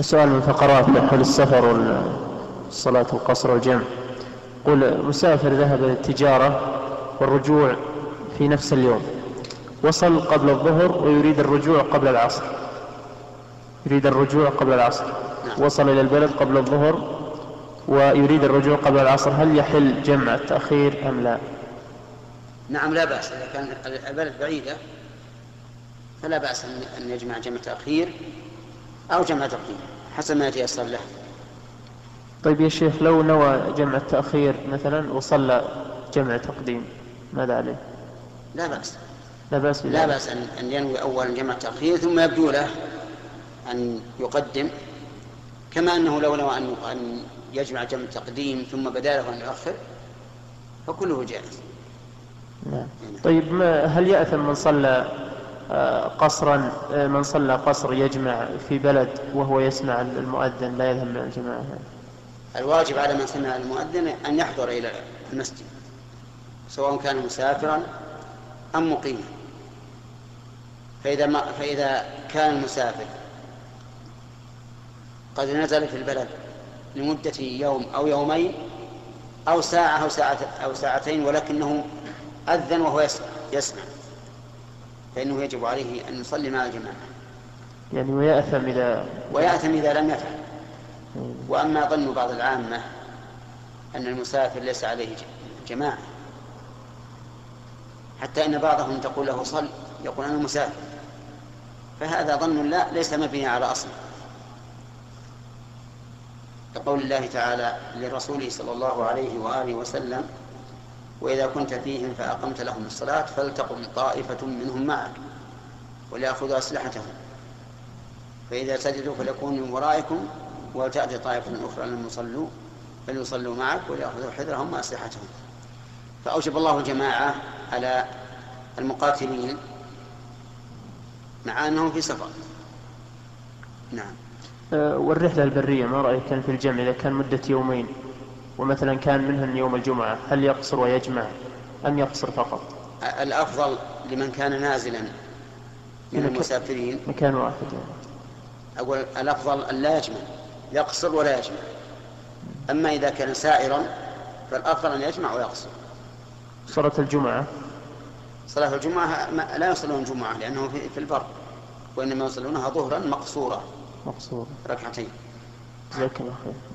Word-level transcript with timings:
سؤال 0.00 0.28
من 0.28 0.40
فقرات 0.40 0.84
حول 1.10 1.20
السفر 1.20 1.64
والصلاة 2.66 3.06
القصر 3.12 3.50
والجمع. 3.50 3.82
قل 4.66 5.02
مسافر 5.02 5.48
ذهب 5.48 5.82
للتجارة 5.82 6.60
والرجوع 7.20 7.76
في 8.38 8.48
نفس 8.48 8.72
اليوم. 8.72 9.02
وصل 9.82 10.20
قبل 10.20 10.50
الظهر 10.50 11.02
ويريد 11.02 11.40
الرجوع 11.40 11.82
قبل 11.82 12.08
العصر. 12.08 12.42
يريد 13.86 14.06
الرجوع 14.06 14.48
قبل 14.48 14.72
العصر. 14.72 15.04
وصل 15.58 15.88
إلى 15.88 16.00
البلد 16.00 16.30
قبل 16.30 16.56
الظهر 16.56 17.18
ويريد 17.88 18.44
الرجوع 18.44 18.76
قبل 18.76 18.98
العصر. 18.98 19.30
هل 19.30 19.56
يحل 19.56 20.02
جمع 20.02 20.34
التأخير 20.34 21.08
أم 21.08 21.20
لا؟ 21.20 21.38
نعم 22.68 22.94
لا 22.94 23.04
بأس. 23.04 23.32
إذا 23.32 23.46
كان 23.52 23.68
البلد 24.10 24.32
بعيدة 24.40 24.76
فلا 26.22 26.38
بأس 26.38 26.64
أن 26.98 27.10
يجمع 27.10 27.38
جمع 27.38 27.56
تأخير. 27.56 28.08
أو 29.10 29.22
جمع 29.22 29.46
تقديم 29.46 29.76
حسب 30.16 30.36
ما 30.36 30.48
يتيسر 30.48 30.82
له. 30.82 30.98
طيب 32.44 32.60
يا 32.60 32.68
شيخ 32.68 33.02
لو 33.02 33.22
نوى 33.22 33.72
جمع 33.76 33.96
التأخير 33.96 34.54
مثلا 34.68 35.12
وصلى 35.12 35.64
جمع 36.14 36.36
تقديم 36.36 36.84
ماذا 37.32 37.56
عليه؟ 37.56 37.76
لا 38.54 38.66
بأس. 38.66 38.96
لا 39.52 39.58
بأس 39.58 39.86
لا 39.86 40.06
بأس 40.06 40.28
أن 40.28 40.46
أن 40.60 40.72
ينوي 40.72 41.00
أولا 41.00 41.34
جمع 41.34 41.54
تأخير 41.54 41.96
ثم 41.96 42.18
يبدو 42.18 42.50
له 42.50 42.68
أن 43.70 44.00
يقدم 44.20 44.68
كما 45.70 45.96
أنه 45.96 46.20
لو 46.20 46.36
نوى 46.36 46.56
أن 46.56 46.74
أن 46.92 47.22
يجمع 47.52 47.84
جمع 47.84 48.04
تقديم 48.14 48.66
ثم 48.72 48.90
بدا 48.90 49.16
له 49.22 49.34
أن 49.34 49.40
يؤخر 49.40 49.74
فكله 50.86 51.24
جائز. 51.24 51.58
نعم. 52.72 52.86
طيب 53.24 53.52
ما 53.52 53.84
هل 53.84 54.08
يأثم 54.08 54.40
من 54.40 54.54
صلى 54.54 55.06
قصرا 56.18 56.56
من 56.90 57.22
صلى 57.22 57.54
قصر 57.54 57.92
يجمع 57.92 58.46
في 58.68 58.78
بلد 58.78 59.08
وهو 59.34 59.60
يسمع 59.60 60.00
المؤذن 60.00 60.78
لا 60.78 60.90
يذهب 60.90 61.06
من 61.06 61.16
الجماعة. 61.16 61.64
الواجب 62.56 62.98
على 62.98 63.14
من 63.14 63.26
سمع 63.26 63.56
المؤذن 63.56 64.08
أن 64.26 64.38
يحضر 64.38 64.68
إلى 64.68 64.90
المسجد 65.32 65.66
سواء 66.68 66.96
كان 66.96 67.16
مسافرا 67.16 67.82
أم 68.74 68.92
مقيما. 68.92 69.24
فإذا, 71.04 71.26
ما 71.26 71.52
فإذا 71.58 72.04
كان 72.28 72.56
المسافر 72.56 73.04
قد 75.36 75.48
نزل 75.48 75.88
في 75.88 75.96
البلد 75.96 76.28
لمدة 76.96 77.40
يوم 77.40 77.86
أو 77.94 78.06
يومين 78.06 78.54
أو 79.48 79.60
ساعة 79.60 79.98
أو 79.98 80.08
ساعة 80.08 80.38
أو 80.64 80.74
ساعتين 80.74 81.24
ولكنه 81.24 81.84
أذن 82.48 82.80
وهو 82.80 83.00
يسمع, 83.00 83.26
يسمع. 83.52 83.82
فإنه 85.16 85.42
يجب 85.42 85.64
عليه 85.64 86.08
أن 86.08 86.20
يصلي 86.20 86.50
مع 86.50 86.64
الجماعة. 86.64 86.94
يعني 87.92 88.12
ويأثم 88.12 88.66
إذا 88.66 89.06
ويأثم 89.32 89.70
إذا 89.70 89.92
لم 89.92 90.10
يفعل. 90.10 90.38
وأما 91.48 91.88
ظن 91.88 92.12
بعض 92.12 92.30
العامة 92.30 92.80
أن 93.96 94.06
المسافر 94.06 94.60
ليس 94.60 94.84
عليه 94.84 95.16
جماعة. 95.68 95.98
حتى 98.20 98.46
إن 98.46 98.58
بعضهم 98.58 99.00
تقول 99.00 99.26
له 99.26 99.42
صل 99.42 99.68
يقول 100.04 100.26
أنا 100.26 100.38
مسافر. 100.38 100.80
فهذا 102.00 102.36
ظن 102.36 102.70
لا 102.70 102.92
ليس 102.92 103.12
مبني 103.12 103.46
على 103.46 103.64
أصل. 103.64 103.88
كقول 106.74 107.00
الله 107.00 107.26
تعالى 107.26 107.76
لرسوله 107.96 108.50
صلى 108.50 108.72
الله 108.72 109.04
عليه 109.04 109.38
وآله 109.38 109.74
وسلم 109.74 110.28
وإذا 111.24 111.46
كنت 111.46 111.74
فيهم 111.74 112.14
فأقمت 112.14 112.60
لهم 112.60 112.86
الصلاة 112.86 113.26
فلتقم 113.26 113.84
طائفة 113.96 114.46
منهم 114.46 114.86
معك 114.86 115.10
وليأخذوا 116.10 116.58
أسلحتهم. 116.58 117.12
فإذا 118.50 118.76
سجدوا 118.76 119.14
فليكونوا 119.14 119.66
من 119.66 119.72
ورائكم 119.72 120.26
وتأتي 120.74 121.18
طائفة 121.18 121.66
أخرى 121.66 121.86
لم 121.86 122.06
يصلوا 122.06 122.46
فليصلوا 123.06 123.56
معك 123.56 123.80
وليأخذوا 123.88 124.30
حذرهم 124.30 124.72
وأسلحتهم. 124.72 125.28
فأوجب 126.24 126.56
الله 126.56 126.78
الجماعة 126.78 127.34
على 127.72 128.04
المقاتلين 128.78 129.56
مع 131.46 131.68
أنهم 131.68 131.92
في 131.92 132.00
سفر. 132.00 132.28
نعم. 133.92 134.14
أه، 134.72 134.96
والرحلة 134.96 135.42
البرية 135.42 135.86
ما 135.86 136.02
رأيك 136.02 136.24
كان 136.24 136.42
في 136.42 136.50
الجمع؟ 136.50 136.82
إذا 136.82 136.92
كان 136.92 137.12
مدة 137.12 137.40
يومين. 137.48 137.86
ومثلا 138.58 138.94
كان 138.94 139.28
منهن 139.28 139.56
يوم 139.56 139.74
الجمعة 139.74 140.18
هل 140.28 140.44
يقصر 140.44 140.80
ويجمع 140.80 141.26
أم 141.86 141.98
يقصر 141.98 142.30
فقط؟ 142.30 142.60
الأفضل 143.02 143.78
لمن 144.10 144.30
كان 144.30 144.60
نازلا 144.60 145.00
من 146.12 146.26
المسافرين. 146.26 147.00
مكان 147.06 147.34
واحد. 147.34 147.54
أقول 148.78 148.98
الأفضل 148.98 149.64
أن 149.64 149.82
لا 149.82 149.98
يجمع 149.98 150.16
يقصر 150.72 151.14
ولا 151.14 151.38
يجمع. 151.38 151.56
أما 152.70 152.92
إذا 152.92 153.10
كان 153.10 153.34
سائرا 153.34 153.82
فالأفضل 154.50 154.92
أن 154.92 155.00
يجمع 155.00 155.32
ويقصر. 155.34 155.68
صلاة 156.66 156.92
الجمعة؟ 156.98 157.44
صلاة 158.48 158.74
الجمعة 158.74 159.30
لا 159.56 159.70
يصلون 159.70 159.98
الجمعة 159.98 160.38
لأنه 160.38 160.68
في 160.68 161.00
البر 161.00 161.26
وإنما 161.96 162.24
يصلونها 162.24 162.68
ظهرا 162.68 162.98
مقصورة. 162.98 163.62
مقصورة. 164.06 164.46
ركعتين. 164.70 165.08
جزاك 165.92 166.20
الله 166.20 166.34
خير. 166.44 166.73